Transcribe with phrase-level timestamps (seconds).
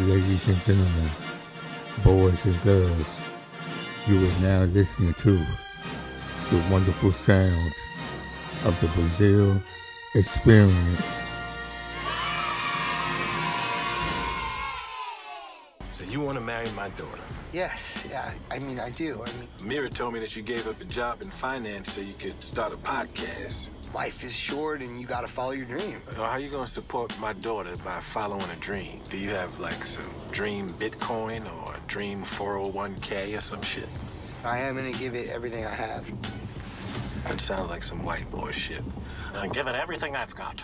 [0.00, 1.10] ladies and gentlemen,
[2.02, 3.20] boys and girls,
[4.06, 7.74] you are now listening to the wonderful sounds
[8.64, 9.62] of the Braziel
[10.14, 11.04] experience.
[15.92, 17.20] So you want to marry my daughter?
[17.52, 19.22] Yes, yeah, I mean, I do.
[19.22, 22.14] I mean, Mira told me that you gave up a job in finance so you
[22.14, 23.68] could start a podcast.
[23.94, 26.00] Life is short and you gotta follow your dream.
[26.16, 29.00] Now, How you gonna support my daughter by following a dream?
[29.10, 33.88] Do you have like some dream Bitcoin or a dream 401k or some shit?
[34.44, 36.08] I am gonna give it everything I have.
[37.26, 38.82] That sounds like some white boy shit.
[39.34, 40.60] I'll give it everything I've got.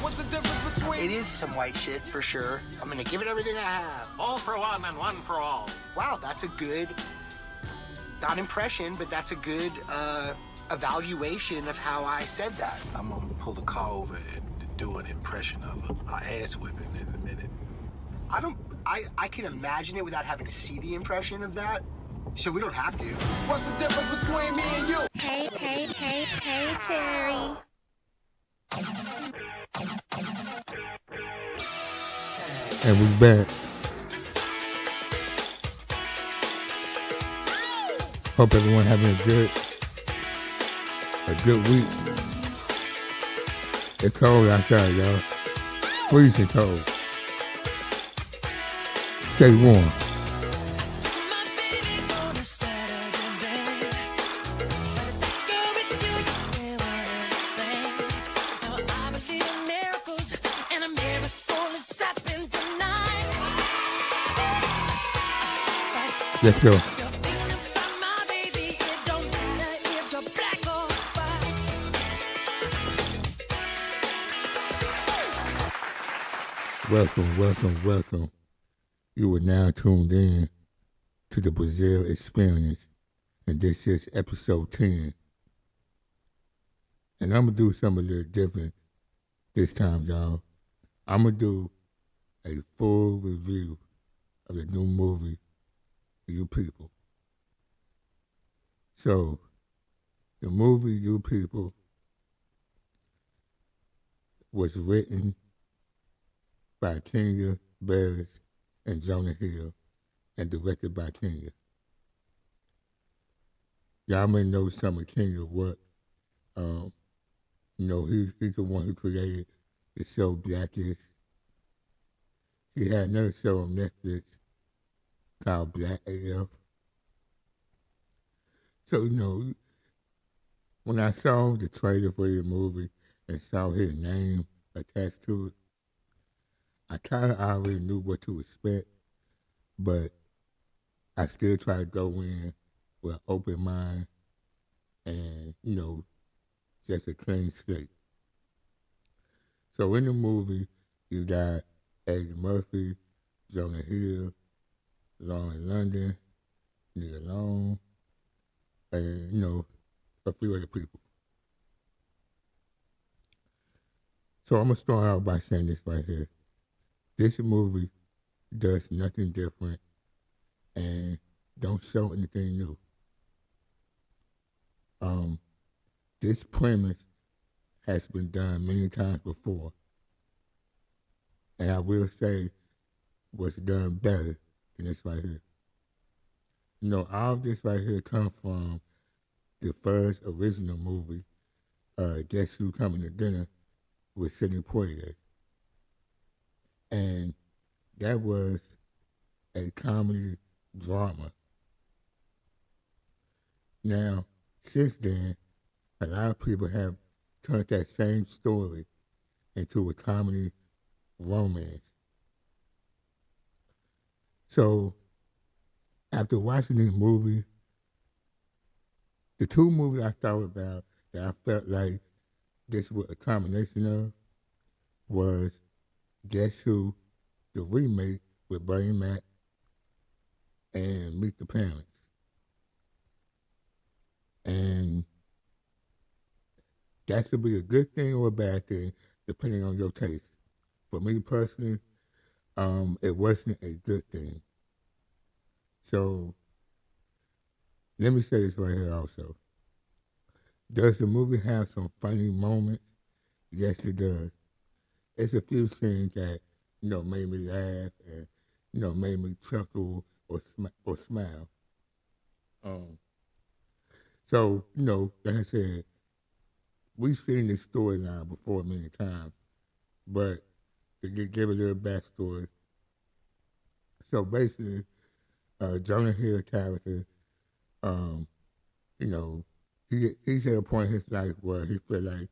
[0.00, 2.60] What's the difference between It is some white shit for sure.
[2.82, 4.08] I'm gonna give it everything I have.
[4.18, 5.68] All for one and one for all.
[5.96, 6.88] Wow, that's a good,
[8.20, 10.34] not impression, but that's a good uh,
[10.70, 12.80] evaluation of how I said that.
[12.96, 15.94] I'm gonna pull the car over and do an impression of her.
[16.08, 17.50] I'll ass whipping in a minute.
[18.30, 21.82] I don't, I, I can imagine it without having to see the impression of that.
[22.34, 23.04] So we don't have to.
[23.46, 24.98] what's the difference between me and you?
[25.14, 27.56] Hey, hey, hey, hey, Terry.
[32.84, 33.48] And we're back.
[38.36, 39.50] Hope everyone having a good
[41.28, 41.84] a good week.
[44.00, 45.18] It's cold outside, y'all.
[46.08, 46.82] Freezing cold.
[49.34, 49.92] Stay warm.
[66.40, 66.97] Let's go.
[76.90, 78.30] Welcome, welcome, welcome.
[79.14, 80.48] You are now tuned in
[81.28, 82.86] to the Braziel Experience,
[83.46, 85.12] and this is episode 10.
[87.20, 88.72] And I'm going to do something a little different
[89.54, 90.42] this time, y'all.
[91.06, 91.70] I'm going to do
[92.46, 93.76] a full review
[94.48, 95.36] of the new movie,
[96.26, 96.90] You People.
[98.96, 99.40] So,
[100.40, 101.74] the movie You People
[104.50, 105.34] was written
[106.80, 108.28] by Kenya Barris
[108.86, 109.72] and Jonah Hill
[110.36, 111.50] and directed by Kenya.
[114.06, 115.78] Y'all may know some of Kenya's work.
[116.56, 116.92] Um,
[117.76, 119.46] you know, he, he's the one who created
[119.96, 120.96] the show Blackish.
[122.74, 124.22] He had another show on Netflix
[125.44, 126.48] called Black AF.
[128.90, 129.52] So, you know,
[130.84, 132.88] when I saw the trailer for the movie
[133.28, 135.52] and saw his name attached to it,
[136.90, 138.86] I kind of already knew what to expect,
[139.78, 140.12] but
[141.16, 142.54] I still try to go in
[143.02, 144.06] with an open mind
[145.04, 146.04] and, you know,
[146.86, 147.90] just a clean slate.
[149.76, 150.66] So in the movie,
[151.10, 151.62] you got
[152.06, 152.96] Eddie Murphy,
[153.52, 154.32] Jonah Hill,
[155.20, 156.16] Lauren London,
[156.94, 157.78] Nia Long,
[158.92, 159.66] and, you know,
[160.24, 161.00] a few other people.
[164.46, 166.28] So I'm going to start out by saying this right here.
[167.18, 167.90] This movie
[168.56, 169.80] does nothing different
[170.76, 171.18] and
[171.58, 172.78] don't show anything new.
[175.00, 175.40] Um,
[176.22, 176.98] this premise
[177.88, 179.72] has been done many times before,
[181.58, 182.50] and I will say
[183.36, 184.38] was done better
[184.76, 185.42] than this right here.
[186.80, 188.80] You know, all this right here comes from
[189.60, 191.24] the first original movie,
[191.98, 193.48] uh, Guess Who Coming to Dinner
[194.14, 195.16] with Sidney Poitier
[196.90, 197.34] and
[197.98, 198.60] that was
[199.54, 200.36] a comedy
[200.76, 201.32] drama.
[203.84, 204.26] Now,
[204.64, 205.36] since then,
[206.00, 206.94] a lot of people have
[207.42, 208.86] turned that same story
[209.56, 210.52] into a comedy
[211.18, 211.82] romance.
[214.48, 214.94] So,
[216.12, 217.44] after watching this movie,
[219.38, 222.00] the two movies I thought about that I felt like
[222.68, 224.12] this was a combination of
[225.08, 225.52] was
[226.28, 226.94] Guess Who,
[227.54, 229.20] the remake with Bernie Mac
[230.74, 231.84] and Meet the Parents.
[234.44, 235.04] And
[237.06, 238.92] that could be a good thing or a bad thing,
[239.26, 240.24] depending on your taste.
[240.90, 241.78] For me personally,
[242.56, 244.42] um, it wasn't a good thing.
[245.90, 246.34] So,
[247.98, 249.36] let me say this right here also.
[250.70, 252.82] Does the movie have some funny moments?
[253.50, 254.30] Yes, it does
[255.18, 256.40] it's a few scenes that
[256.80, 258.26] you know made me laugh and
[258.72, 260.40] you know, made me chuckle or
[260.84, 261.48] or smile.
[262.64, 262.98] Um,
[264.26, 265.84] so you know, like I said,
[266.96, 269.32] we've seen this storyline before many times,
[270.06, 270.44] but
[271.02, 272.48] to give, give a little backstory.
[274.10, 274.84] So basically,
[275.60, 277.04] uh, Jonah Hill character,
[277.82, 278.26] um,
[278.98, 279.44] you know,
[279.90, 282.28] he he's at a point in his life where he feel like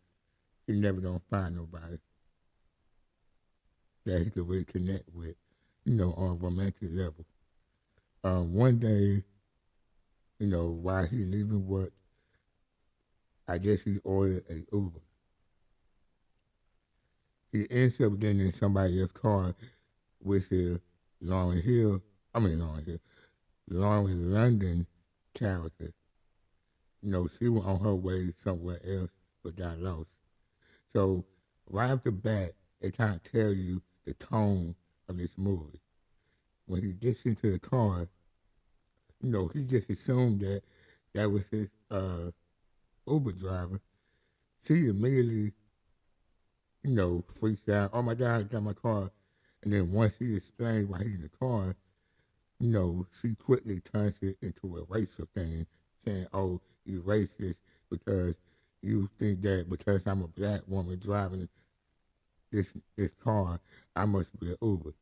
[0.66, 1.98] he never gonna find nobody
[4.06, 5.34] that he could really connect with,
[5.84, 7.26] you know, on a romantic level.
[8.24, 9.22] Um, one day,
[10.38, 11.92] you know, while he leaving work,
[13.48, 15.00] I guess he ordered a Uber.
[17.52, 19.54] He ends up getting in somebody else's car,
[20.18, 20.78] which is
[21.20, 22.02] Lauren Hill.
[22.34, 22.98] I mean Lauren Hill,
[23.68, 24.86] Lauren London
[25.34, 25.92] character.
[27.02, 29.10] You know, she was on her way somewhere else,
[29.42, 30.08] but got lost.
[30.92, 31.24] So
[31.70, 34.74] right off the bat, it kind of tell you the tone
[35.08, 35.80] of this movie.
[36.66, 38.08] When he gets into the car,
[39.20, 40.62] you know, he just assumed that
[41.14, 42.30] that was his uh,
[43.06, 43.80] Uber driver.
[44.66, 45.52] She immediately,
[46.82, 47.90] you know, freaks out.
[47.92, 49.10] Oh my God, I got my car.
[49.62, 51.76] And then once he explains why he's in the car,
[52.58, 55.66] you know, she quickly turns it into a racial thing,
[56.04, 57.56] saying, oh, you racist
[57.90, 58.34] because
[58.82, 61.48] you think that because I'm a black woman driving
[62.50, 63.60] this this car,
[63.94, 64.94] I must be an Uber.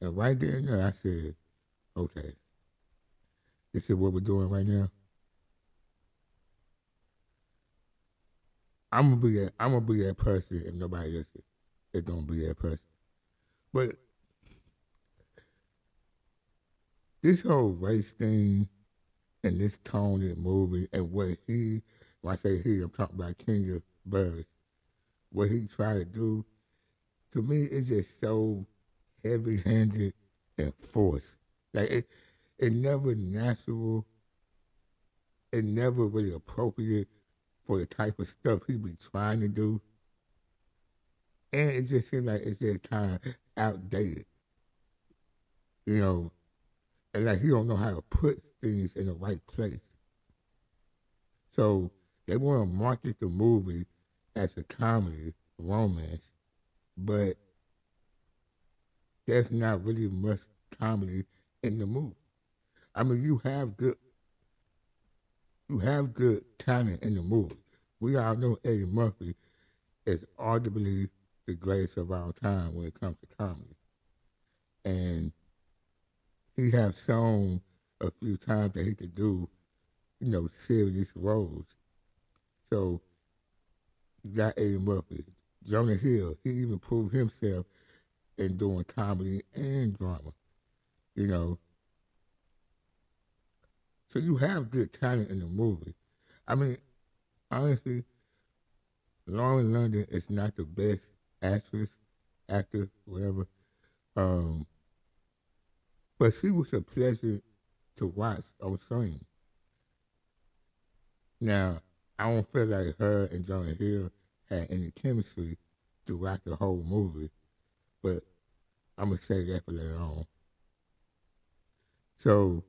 [0.00, 1.34] And right there and there, I said,
[1.96, 2.34] okay,
[3.72, 4.90] this is what we're doing right now.
[8.92, 9.52] I'm gonna be that.
[9.58, 12.02] I'm gonna be that person if nobody else is.
[12.02, 12.78] Gonna be that person.
[13.72, 13.96] But
[17.22, 18.68] this whole race thing
[19.42, 21.82] and this the movie and what he,
[22.20, 24.46] when I say he, I'm talking about Kenya Barris,
[25.30, 26.44] what he tried to do,
[27.34, 28.64] to me, it's just so
[29.24, 30.14] heavy-handed
[30.56, 31.34] and forced.
[31.72, 32.08] Like it,
[32.58, 34.06] it never natural.
[35.52, 37.08] It never really appropriate
[37.66, 39.80] for the type of stuff he be trying to do.
[41.52, 44.26] And it just seems like it's just kind of outdated.
[45.86, 46.32] You know,
[47.12, 49.80] and like he don't know how to put things in the right place.
[51.54, 51.90] So
[52.26, 53.86] they want to market the movie
[54.34, 56.22] as a comedy, romance,
[56.96, 57.36] but
[59.26, 60.40] there's not really much
[60.78, 61.24] comedy
[61.62, 62.16] in the movie.
[62.94, 63.96] I mean, you have good,
[65.68, 67.56] you have good talent in the movie.
[68.00, 69.34] We all know Eddie Murphy
[70.06, 71.08] is arguably
[71.46, 73.76] the greatest of our time when it comes to comedy,
[74.84, 75.32] and
[76.56, 77.60] he has shown
[78.00, 79.48] a few times that he could do,
[80.20, 81.64] you know, serious roles.
[82.70, 83.00] So
[84.34, 85.24] got Eddie Murphy,
[85.68, 86.36] Jonah Hill.
[86.44, 87.66] He even proved himself
[88.38, 90.32] in doing comedy and drama.
[91.14, 91.58] You know.
[94.12, 95.94] So you have good talent in the movie.
[96.46, 96.78] I mean,
[97.50, 98.04] honestly,
[99.26, 101.02] Lauren London is not the best
[101.42, 101.90] actress,
[102.48, 103.46] actor, whatever.
[104.16, 104.66] Um,
[106.18, 107.40] but she was a pleasure
[107.96, 109.20] to watch on screen.
[111.40, 111.80] Now,
[112.18, 114.10] I don't feel like her and Jonah Hill
[114.50, 115.58] had any chemistry
[116.06, 117.30] throughout the whole movie,
[118.02, 118.22] but
[118.98, 120.26] I'm gonna say that for later on.
[122.18, 122.62] So,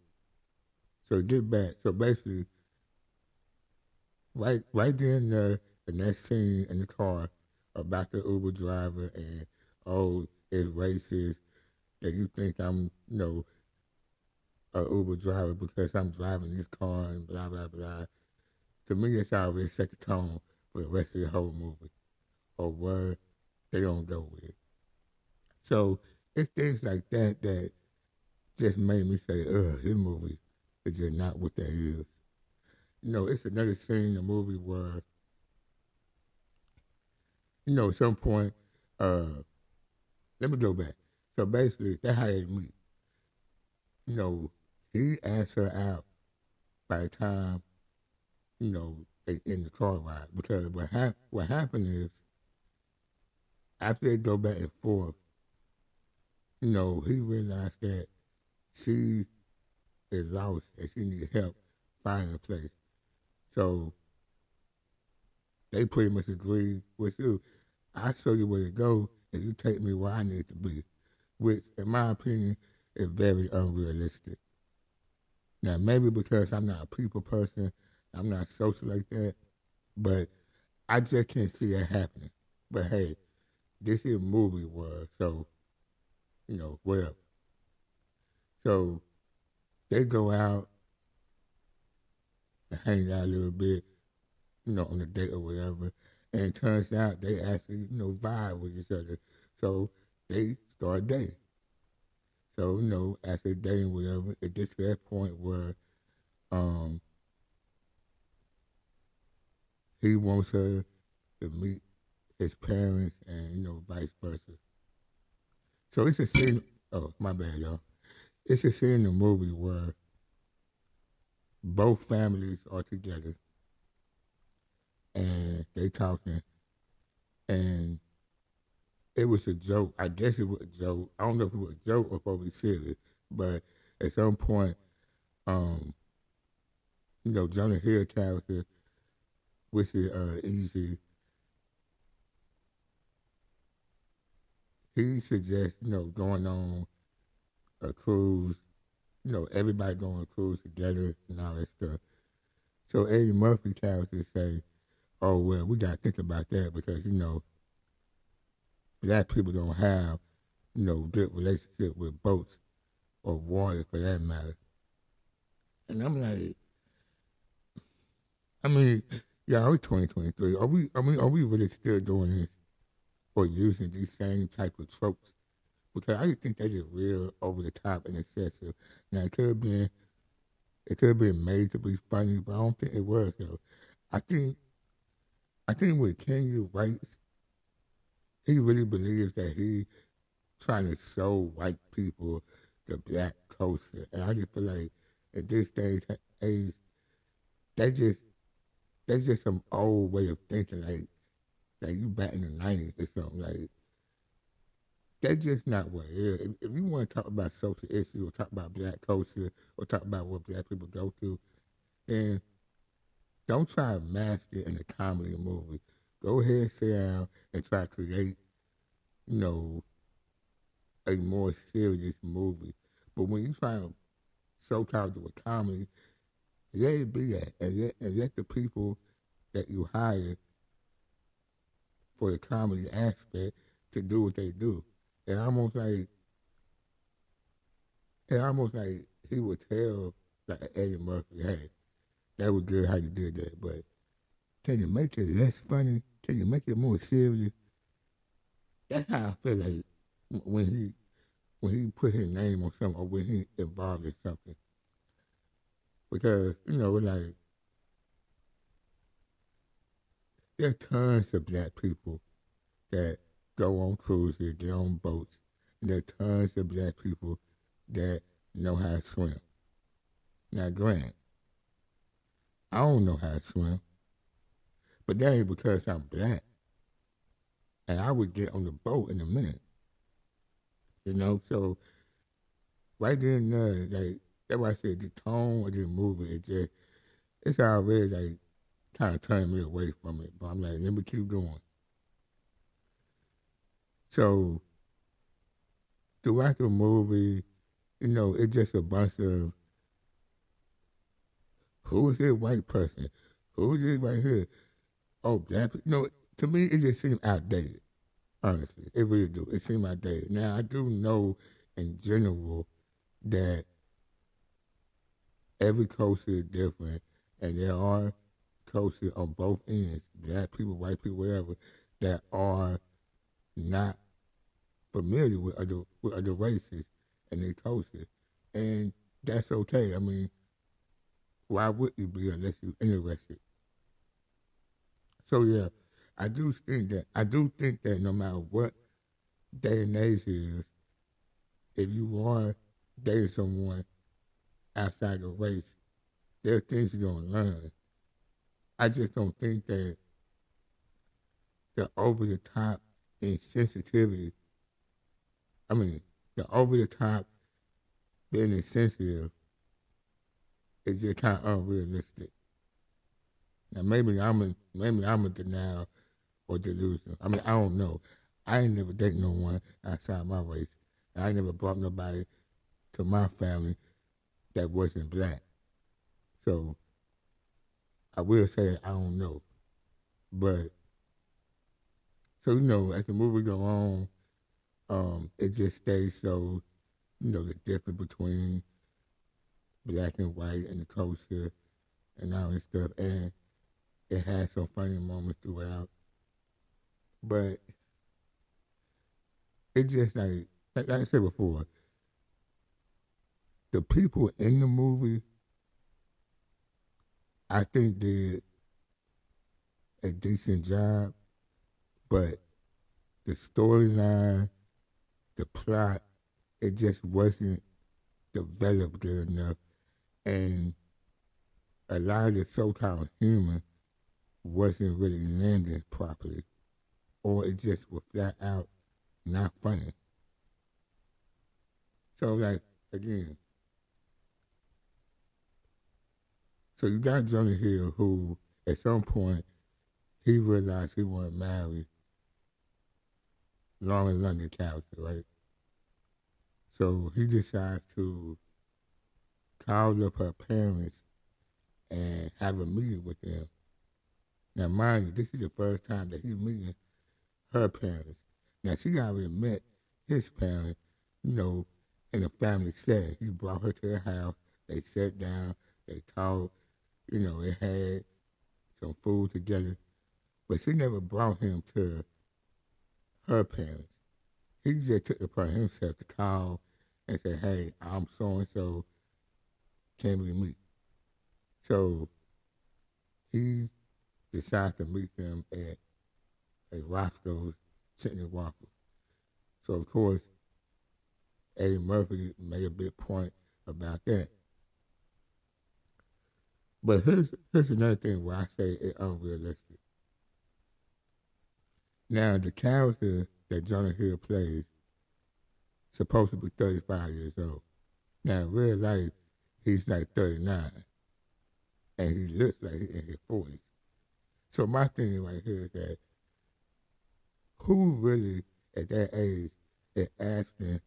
[1.08, 1.76] so get back.
[1.84, 2.46] So basically,
[4.34, 7.30] right, right there in the, the next scene in the car
[7.76, 9.46] about the Uber driver and
[9.86, 11.36] oh, it's racist
[12.02, 13.46] that you think I'm, you know,
[14.74, 18.06] a Uber driver because I'm driving this car and blah blah blah.
[18.88, 20.40] To me, it's already set the tone
[20.76, 21.90] for the rest of the whole movie,
[22.58, 23.16] or where
[23.72, 24.56] they don't go with it.
[25.64, 26.00] So
[26.36, 27.72] it's things like that that
[28.60, 30.38] just made me say, "Ugh, this movie
[30.84, 32.06] is just not what that is."
[33.02, 35.02] You know, it's another scene in the movie where,
[37.66, 38.54] you know, at some point,
[39.00, 39.44] uh,
[40.42, 40.96] let me go back.
[41.38, 42.74] So basically, that's how they meet.
[44.08, 44.52] You know,
[44.92, 46.04] he asked her out
[46.90, 47.64] by the time,
[48.60, 50.28] you know, in the car ride.
[50.36, 52.10] Because what, hap- what happened is,
[53.82, 55.16] after they go back and forth,
[56.62, 58.08] you know, he realized that
[58.74, 59.26] she
[60.12, 61.56] is lost and she needs help
[62.04, 62.70] finding a place.
[63.54, 63.94] So
[65.72, 67.42] they pretty much agreed with you.
[67.94, 70.84] I'll show you where to go and you take me where I need to be,
[71.38, 72.58] which, in my opinion,
[72.96, 74.38] is very unrealistic.
[75.62, 77.72] Now, maybe because I'm not a people person,
[78.16, 79.36] I'm not social like that,
[79.98, 80.30] but
[80.88, 82.32] I just can't see that happening.
[82.72, 83.18] But hey,
[83.82, 85.46] this is movie world, so,
[86.48, 87.16] you know, whatever.
[88.66, 89.02] So
[89.90, 90.68] they go out
[92.72, 93.84] and hang out a little bit,
[94.66, 95.92] you know, on a date or whatever.
[96.34, 99.20] And it turns out they actually, you know, vibe with each other.
[99.60, 99.90] So
[100.30, 101.36] they start dating.
[102.58, 105.76] So, you know, after dating, whatever, it gets to that point where
[106.52, 107.02] um,
[110.06, 110.86] he wants her
[111.42, 111.82] to meet
[112.40, 114.40] his parents and, you know, vice versa.
[115.92, 117.80] So it's a scene, oh, my bad, y'all.
[118.46, 119.96] It's a scene in the movie where
[121.64, 123.34] both families are together
[125.16, 126.42] and they talking
[127.48, 128.00] and
[129.16, 129.94] it was a joke.
[129.98, 131.10] I guess it was a joke.
[131.18, 132.98] I don't know if it was a joke or probably serious,
[133.32, 133.64] but
[134.02, 134.76] at some point,
[135.48, 135.94] um,
[137.24, 138.66] you know, Jonah Hill character,
[139.76, 140.98] which is uh, easy,
[144.96, 146.88] he suggests, you know, going on
[147.82, 148.56] a cruise,
[149.26, 152.00] you know, everybody going on a cruise together and all that stuff.
[152.90, 154.62] So Eddie Murphy character say,
[155.22, 157.44] oh, well, we got to think about that because, you know,
[159.04, 160.20] black people don't have,
[160.74, 162.60] you know, good relationship with boats
[163.24, 164.56] or water for that matter.
[165.90, 166.56] And I'm like,
[168.64, 169.04] I mean,
[169.48, 170.56] yeah, are we 2023.
[170.56, 170.90] Are we?
[170.96, 172.50] I mean, are we really still doing this
[173.36, 175.32] or using these same type of tropes?
[175.94, 178.74] Because I just think that is real over the top and excessive.
[179.12, 179.90] Now it could have been,
[180.86, 183.34] it could have been made to be funny, but I don't think it was.
[183.40, 183.60] Though.
[184.12, 184.58] I think,
[185.68, 187.00] I think with Kenya Barris
[188.46, 189.86] he really believes that he
[190.60, 192.44] trying to show white people
[192.88, 194.08] the black culture.
[194.14, 194.92] And I just feel like
[195.36, 196.00] at this day
[196.42, 196.74] age,
[197.76, 198.20] that just
[199.08, 201.08] that's just some old way of thinking, like
[201.82, 203.42] like you back in the nineties or something.
[203.42, 203.70] Like
[205.22, 206.42] that's just not what it is.
[206.42, 209.86] If, if you want to talk about social issues or talk about black culture or
[209.86, 211.40] talk about what black people go through,
[212.08, 212.42] then
[213.48, 215.80] don't try to mask it in a comedy movie.
[216.24, 218.36] Go ahead, sit down, and try to create,
[219.28, 219.84] you know,
[221.08, 222.74] a more serious movie.
[223.16, 223.94] But when you try to
[224.68, 225.88] show time to a comedy,
[226.76, 228.98] let it be that, and let, and let the people
[229.54, 230.36] that you hire
[232.20, 233.58] for the comedy aspect
[233.94, 234.84] to do what they do.
[235.28, 236.08] And almost like,
[238.30, 240.14] and almost like he would tell
[240.48, 241.70] like Eddie Murphy, hey,
[242.38, 243.84] that was good how you did that, but
[244.64, 246.02] can you make it less funny?
[246.26, 247.52] Can you make it more serious?
[248.90, 249.86] That's how I feel like
[250.44, 250.92] when he
[251.60, 254.56] when he put his name on something or when he involved in something.
[256.12, 257.36] Because, you know, like
[260.58, 262.22] there are tons of black people
[262.92, 263.18] that
[263.58, 265.38] go on cruises, get on boats,
[265.82, 267.40] and there are tons of black people
[267.90, 268.22] that
[268.54, 269.40] know how to swim.
[270.52, 271.14] Now, grant,
[272.72, 273.82] I don't know how to swim,
[275.06, 276.44] but that ain't because I'm black.
[277.88, 279.62] And I would get on the boat in a minute.
[281.04, 281.78] You know, so
[282.98, 286.46] right there and there, like, that's why I said the tone of the movie, it
[286.46, 286.72] just,
[287.44, 288.38] it's already like
[288.98, 290.34] kind of turning me away from it.
[290.40, 291.60] But I'm like, let me keep going.
[294.12, 294.62] So
[296.24, 297.44] throughout the movie,
[298.00, 299.52] you know, it's just a bunch of
[301.84, 303.10] who is this white person?
[303.54, 304.48] Who is this right here?
[305.24, 305.74] Oh, black.
[305.74, 307.82] You know, to me, it just seemed outdated.
[308.44, 309.48] Honestly, it really do.
[309.52, 310.30] It seemed outdated.
[310.30, 311.38] Now, I do know
[311.78, 312.68] in general
[313.24, 313.66] that
[315.60, 317.02] every culture is different,
[317.42, 318.14] and there are
[318.72, 321.56] cultures on both ends, black people, white people, whatever,
[322.02, 322.80] that are
[323.56, 323.98] not
[324.92, 326.86] familiar with other with other races
[327.32, 328.06] and their culture,
[328.54, 328.94] and
[329.24, 329.96] that's okay.
[329.96, 330.30] I mean,
[331.48, 333.40] why would you be unless you're interested?
[335.30, 335.70] So yeah,
[336.18, 338.74] I do think that I do think that no matter what
[339.60, 340.64] day and age is,
[341.76, 342.56] if you are
[343.02, 343.86] dating someone
[344.76, 345.64] outside the race,
[346.44, 347.72] there are things you're gonna learn.
[348.78, 349.98] I just don't think that
[351.76, 352.82] the over the top
[353.22, 354.32] insensitivity
[355.70, 356.02] I mean,
[356.36, 357.26] the over the top
[358.32, 359.32] being insensitive
[360.86, 362.30] is just kind of unrealistic.
[363.72, 365.88] Now maybe I'm a maybe I'm a denial
[366.48, 367.18] or delusion.
[367.22, 368.02] I mean I don't know.
[368.46, 370.68] I ain't never dated no one outside my race.
[371.16, 372.26] I never brought nobody
[372.94, 373.76] to my family
[374.56, 375.42] that wasn't black.
[376.44, 376.76] So
[378.16, 379.42] I will say I don't know.
[380.32, 380.72] But
[382.44, 384.08] so you know, as the movie go on,
[384.90, 386.62] um, it just stays so
[387.22, 388.62] you know, the difference between
[389.86, 391.52] black and white and the culture
[392.20, 392.92] and all this stuff.
[392.98, 393.32] And
[394.10, 395.90] it had some funny moments throughout.
[397.24, 397.60] But
[399.74, 400.46] it's just like,
[400.76, 401.66] like I said before,
[403.76, 405.22] the people in the movie,
[407.50, 408.42] I think did
[410.02, 411.14] a decent job,
[412.08, 412.40] but
[413.26, 414.48] the storyline,
[415.36, 416.04] the plot,
[416.62, 417.62] it just wasn't
[418.34, 419.58] developed good enough,
[420.26, 420.74] and
[421.90, 423.62] a lot of the so-called humor
[424.46, 426.44] wasn't really landing properly,
[427.24, 428.70] or it just was flat out
[429.26, 429.92] not funny.
[432.22, 432.62] So, like
[432.94, 433.36] again,
[436.80, 439.46] so you got Jonah Hill, who at some point
[440.24, 441.86] he realized he wanted to marry
[443.82, 445.24] Lauren London character, right?
[446.78, 448.38] So he decides to
[449.66, 450.98] call up her parents
[451.90, 453.48] and have a meeting with them.
[454.56, 456.76] Now, mind you, this is the first time that he's meeting
[457.52, 458.20] her parents.
[458.64, 459.62] Now, she already met
[460.08, 460.80] his parents,
[461.24, 461.66] you know,
[462.14, 463.18] in a family setting.
[463.20, 464.36] He brought her to the house.
[464.68, 465.56] They sat down.
[465.88, 466.54] They talked.
[467.12, 468.04] You know, they had
[468.80, 469.78] some food together.
[470.48, 472.04] But she never brought him to
[473.28, 473.92] her parents.
[474.64, 476.62] He just took it upon himself to call
[477.08, 478.86] and say, hey, I'm so-and-so.
[480.00, 480.58] Can we meet?
[481.68, 482.10] So
[483.32, 483.70] he
[484.34, 485.78] decided to meet them at
[486.72, 487.54] a Roscoe's
[488.02, 488.70] Chicken Waffles.
[489.66, 490.22] So, of course,
[491.58, 493.34] Eddie Murphy made a big point
[493.68, 494.30] about that.
[496.86, 499.80] But here's, here's another thing where I say it's unrealistic.
[502.12, 504.66] Now, the character that Jonah Hill plays
[505.94, 507.62] supposed to be 35 years old.
[508.24, 509.10] Now, in real life,
[509.64, 510.84] he's like 39.
[511.98, 513.58] And he looks like he's in his 40s.
[514.52, 515.98] So my thing right here is that
[517.58, 518.44] who really
[518.78, 519.50] at that age
[519.96, 520.82] is asking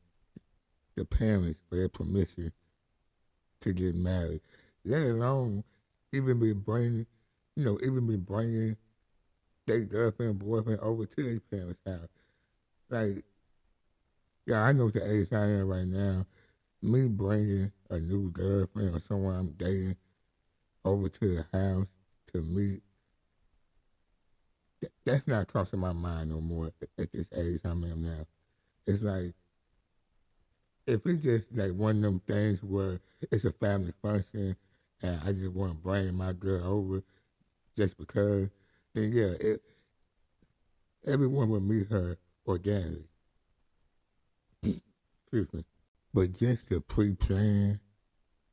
[0.94, 2.52] the parents for their permission
[3.62, 4.42] to get married,
[4.84, 5.64] let alone
[6.12, 7.06] even be bringing,
[7.56, 8.76] you know, even be bringing
[9.66, 12.08] their girlfriend, boyfriend over to their parents' house.
[12.90, 13.24] Like,
[14.46, 16.26] yeah, I know the age I am right now.
[16.82, 19.96] Me bringing a new girlfriend or someone I'm dating
[20.84, 21.86] over to the house
[22.32, 22.82] to meet,
[24.80, 28.26] th- that's not crossing my mind no more at this age I'm in now.
[28.86, 29.34] It's like,
[30.86, 34.56] if it's just like one of them things where it's a family function
[35.02, 37.02] and I just want to bring my girl over
[37.76, 38.48] just because,
[38.94, 39.62] then yeah, it,
[41.06, 43.08] everyone will meet her organically.
[44.62, 45.64] Excuse me.
[46.12, 47.80] But just to pre-plan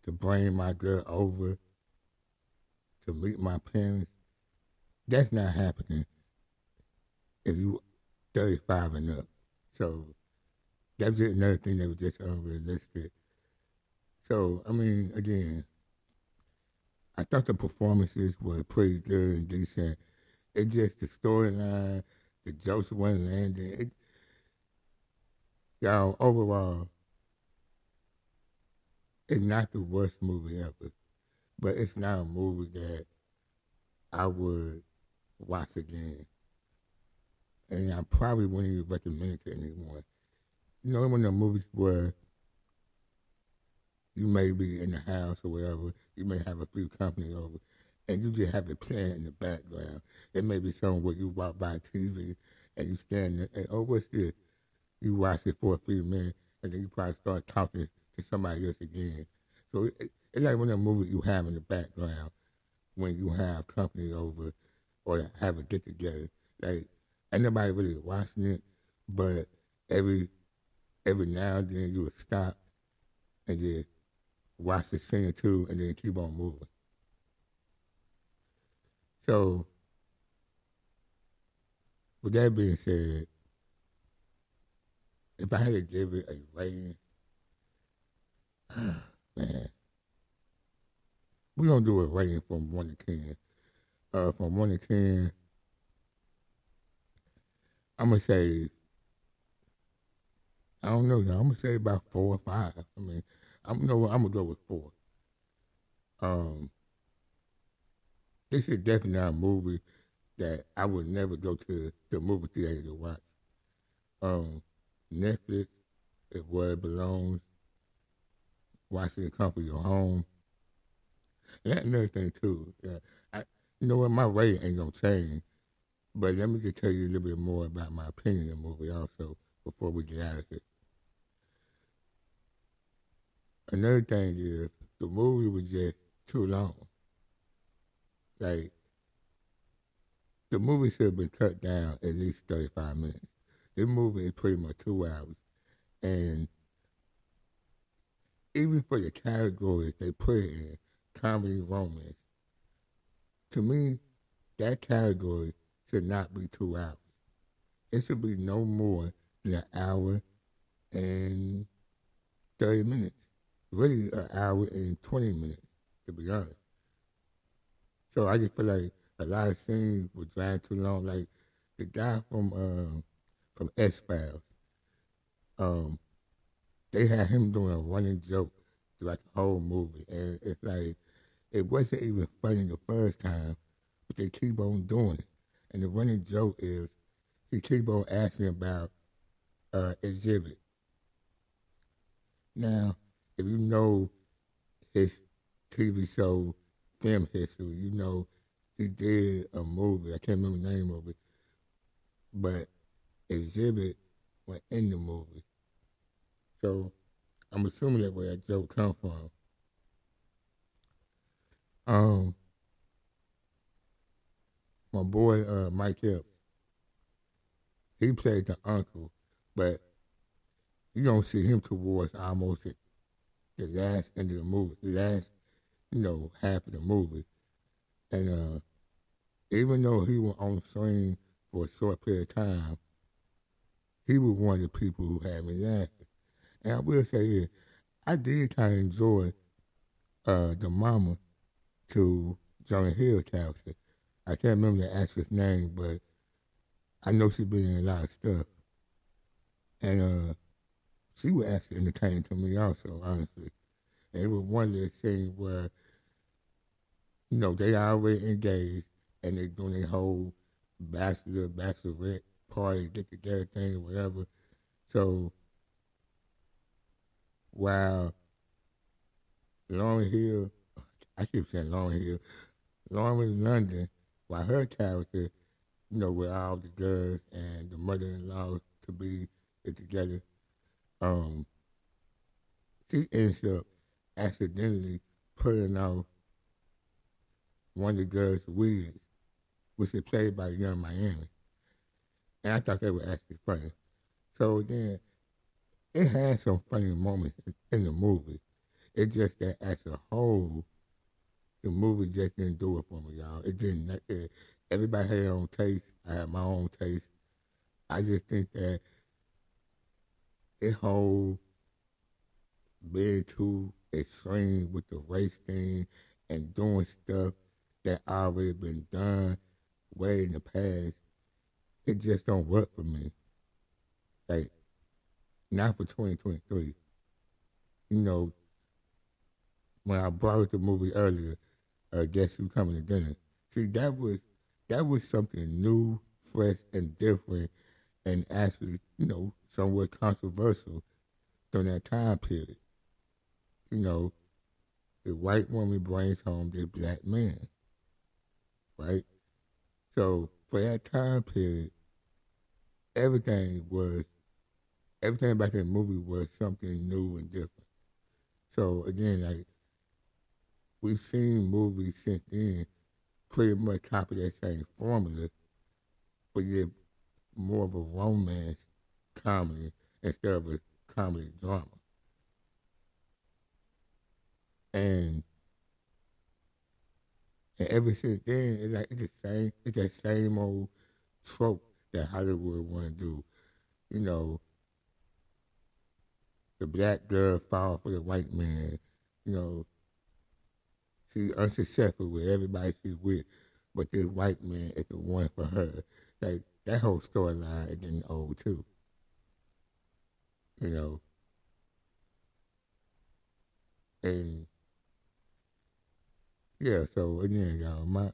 [0.03, 1.57] to bring my girl over
[3.05, 4.11] to meet my parents,
[5.07, 6.05] that's not happening
[7.45, 7.81] if you
[8.33, 9.25] 35 and up.
[9.73, 10.05] So
[10.97, 13.11] that's just another thing that was just unrealistic.
[14.27, 15.63] So, I mean, again,
[17.17, 19.97] I thought the performances were pretty good and decent.
[20.53, 22.03] It just the storyline,
[22.45, 23.91] the jokes weren't landing.
[25.79, 26.89] Y'all, overall,
[29.29, 30.91] it's not the worst movie ever,
[31.59, 33.05] but it's not a movie that
[34.11, 34.81] I would
[35.39, 36.25] watch again.
[37.69, 40.03] And I probably wouldn't even recommend it to anyone.
[40.83, 42.13] You know, of the movies where
[44.15, 47.59] you may be in the house or wherever, you may have a few company over,
[48.07, 50.01] and you just have it playing in the background.
[50.33, 52.35] It may be something where you walk by TV
[52.77, 54.33] and you stand there and, oh, what's this?
[55.01, 58.65] You watch it for a few minutes, and then you probably start talking to somebody
[58.65, 59.25] else again.
[59.71, 62.31] So it, it's like one of the you have in the background
[62.95, 64.53] when you have company over
[65.03, 66.29] or have a get together.
[66.61, 66.85] Like,
[67.31, 68.61] ain't nobody really watching it,
[69.09, 69.47] but
[69.89, 70.29] every
[71.05, 72.57] every now and then you would stop
[73.47, 73.87] and just
[74.57, 76.67] watch the scene too, and then keep on moving.
[79.25, 79.65] So,
[82.21, 83.27] with that being said,
[85.37, 86.95] if I had to give it a rating,
[89.35, 89.69] man,
[91.57, 93.35] we're gonna do a rating from one to ten.
[94.13, 95.31] Uh, from one to ten,
[97.97, 98.69] I'm gonna say,
[100.83, 102.73] I don't know, I'm gonna say about four or five.
[102.77, 103.23] I mean,
[103.67, 104.91] I'm no, I'm gonna go with four.
[106.21, 106.69] Um,
[108.51, 109.81] this is definitely a movie
[110.37, 113.19] that I would never go to the movie theater to watch.
[114.21, 114.61] Um,
[115.13, 115.67] Netflix
[116.31, 117.41] is where it belongs.
[118.89, 120.25] watch it the comfort your home.
[121.63, 122.73] And that's another thing too.
[122.83, 122.99] Yeah,
[123.33, 123.43] I,
[123.79, 124.11] you know what?
[124.11, 125.41] My rating ain't gonna change.
[126.15, 128.63] But let me just tell you a little bit more about my opinion of the
[128.63, 130.59] movie also before we get out of here.
[133.71, 135.95] Another thing is the movie was just
[136.27, 136.75] too long.
[138.39, 138.71] Like
[140.51, 143.25] the movie should have been cut down at least thirty five minutes.
[143.75, 145.35] This movie is pretty much two hours.
[146.03, 146.47] And
[148.53, 150.77] even for the categories they put in,
[151.13, 152.15] comedy romance,
[153.51, 153.99] to me,
[154.57, 155.53] that category
[155.89, 156.97] should not be two hours.
[157.91, 159.11] It should be no more
[159.43, 160.21] than an hour
[160.91, 161.65] and
[162.59, 163.24] 30 minutes.
[163.75, 165.61] Really, an hour and 20 minutes,
[166.05, 166.55] to be honest.
[168.13, 171.05] So I just feel like a lot of scenes were dragged too long.
[171.05, 171.27] Like
[171.77, 173.03] the guy from um,
[173.53, 174.41] from X Files,
[175.59, 175.99] um,
[176.93, 178.53] they had him doing a running joke
[178.97, 180.95] throughout the whole movie, and it's like
[181.51, 183.57] it wasn't even funny the first time,
[184.07, 185.25] but they keep on doing it.
[185.71, 186.87] And the running joke is
[187.51, 188.91] he keep on asking about
[189.73, 190.55] uh, Xzibit.
[192.55, 192.95] Now,
[193.37, 194.09] if you know
[194.93, 195.11] his
[195.71, 196.55] TV show
[197.01, 198.27] film history, you know
[198.77, 200.13] he did a movie.
[200.13, 201.15] I can't remember the name of it,
[202.33, 202.67] but
[203.29, 203.95] Xzibit
[204.47, 205.43] went in the movie.
[206.61, 206.91] So
[207.51, 209.29] I'm assuming that where that joke come from.
[211.87, 212.35] Um,
[214.91, 216.25] my boy uh, Mike Epps,
[217.99, 219.11] he played the uncle,
[219.55, 219.81] but
[220.93, 222.65] you don't see him towards almost
[223.57, 225.27] the, last end of the movie, the last,
[225.91, 227.25] you know, half of the movie.
[228.11, 228.59] And uh,
[229.51, 231.17] even though he was on screen
[231.51, 232.77] for a short period of time,
[234.05, 235.89] he was one of the people who had me laughing.
[236.63, 237.49] And I will say this,
[238.05, 239.33] I did kind of enjoy
[240.25, 241.17] uh, the mama
[241.89, 242.37] to
[242.67, 243.75] Jonah Hill character.
[244.27, 245.99] I can't remember the actress name, but
[247.03, 248.47] I know she's been in a lot of stuff.
[249.81, 250.33] And uh,
[251.19, 253.51] she was actually entertaining to me also, honestly.
[254.13, 255.69] And it was one of the things where,
[257.29, 258.85] you know, they already engaged
[259.23, 260.33] and they're doing their whole
[260.79, 262.21] bachelor, bachelorette
[262.53, 264.27] party, get together thing whatever.
[264.91, 265.31] So
[267.51, 268.13] while
[269.71, 270.51] Lauryn Hill,
[271.17, 272.19] I keep saying Lauryn Hill,
[272.89, 273.89] Lauren London,
[274.27, 275.29] while her character,
[275.89, 279.27] you know, with all the girls and the mother-in-law to be
[279.63, 280.21] together,
[281.01, 281.45] um,
[282.89, 283.65] she ends up
[284.17, 285.01] accidentally
[285.35, 286.05] putting off
[287.73, 288.99] one of the girls' wigs,
[289.75, 291.27] which is played by Yung Miami.
[292.43, 293.71] And I thought that was actually funny.
[294.37, 294.99] So then,
[295.93, 297.37] it had some funny moments
[297.71, 298.39] in the movie.
[298.93, 300.63] It's just that as a whole,
[301.63, 303.41] the movie just didn't do it for me, y'all.
[303.43, 304.01] It didn't.
[304.07, 304.31] It,
[304.69, 305.85] everybody had their own taste.
[306.07, 307.05] I had my own taste.
[307.89, 308.79] I just think that
[310.61, 311.39] it whole
[312.91, 315.87] being too extreme with the race thing
[316.29, 317.33] and doing stuff
[317.83, 319.37] that already been done
[319.95, 320.95] way in the past,
[321.85, 323.11] it just don't work for me.
[324.27, 324.51] Like,
[325.51, 326.73] not for 2023.
[327.89, 328.33] You know,
[329.83, 331.37] when I brought up the movie earlier,
[331.93, 333.15] uh, Guess Who Coming to Dinner?
[333.53, 334.19] See, that was
[334.67, 335.99] that was something new,
[336.31, 337.51] fresh, and different,
[338.03, 340.83] and actually, you know, somewhat controversial
[341.51, 342.57] during that time period.
[343.71, 344.13] You know,
[345.05, 347.47] the white woman brings home the black man,
[348.77, 349.05] right?
[349.95, 351.71] So for that time period,
[352.95, 354.03] everything was
[355.01, 357.51] everything about that movie was something new and different.
[358.55, 359.45] So again, like
[360.81, 362.65] we've seen movies since then
[363.29, 365.29] pretty much copy that same formula,
[366.33, 366.67] but yet
[367.35, 368.57] more of a romance
[369.23, 369.71] comedy
[370.03, 370.59] instead of a
[370.93, 371.65] comedy drama.
[374.73, 375.23] And
[377.57, 380.67] and ever since then, it's like it's the same, it's that same old
[381.25, 383.23] trope that Hollywood want to do.
[383.89, 384.41] You know,
[386.59, 388.77] the black girl fall for the white man.
[389.25, 389.65] You know,
[391.13, 393.25] she's unsuccessful with everybody she's with,
[393.73, 395.83] but this white man is the one for her.
[396.21, 398.63] Like that whole storyline is getting old too.
[400.59, 401.01] You know,
[404.03, 404.45] and
[406.59, 406.85] yeah.
[406.93, 408.11] So again, y'all, my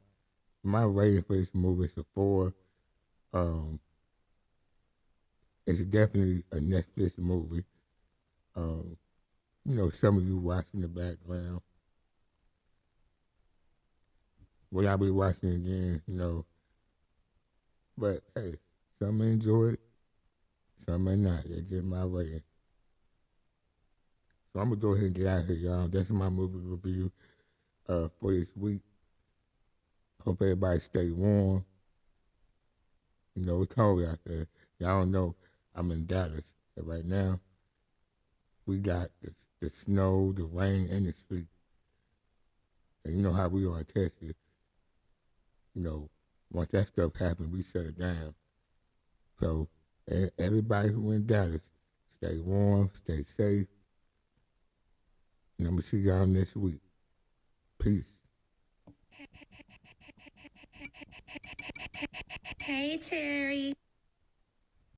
[0.63, 2.53] my rating for this movie is a four.
[3.33, 3.79] Um,
[5.65, 7.63] it's definitely a Netflix movie.
[8.55, 8.97] Um,
[9.65, 11.61] you know, some of you watching the background.
[14.71, 16.01] Will I be watching again?
[16.07, 16.45] You know.
[17.97, 18.55] But hey,
[18.99, 19.79] some enjoy it,
[20.85, 21.45] some may not.
[21.45, 22.41] It's just my way.
[24.53, 25.87] So I'm gonna go ahead and get out of here, y'all.
[25.87, 27.11] That's my movie review
[27.87, 28.81] uh, for this week.
[30.25, 31.65] Hope everybody stay warm.
[33.35, 34.47] You know, it's cold out there.
[34.79, 35.35] Y'all know
[35.73, 36.43] I'm in Dallas.
[36.77, 37.39] Right now,
[38.65, 41.45] we got the, the snow, the rain, and the sleet.
[43.05, 44.35] And you know how we are in Texas.
[45.75, 46.09] You know,
[46.51, 48.33] once that stuff happens, we shut it down.
[49.39, 49.67] So,
[50.37, 51.61] everybody who in Dallas,
[52.17, 53.67] stay warm, stay safe.
[55.57, 56.81] And I'm going to see y'all next week.
[57.79, 58.05] Peace.
[62.59, 63.75] Hey, Terry.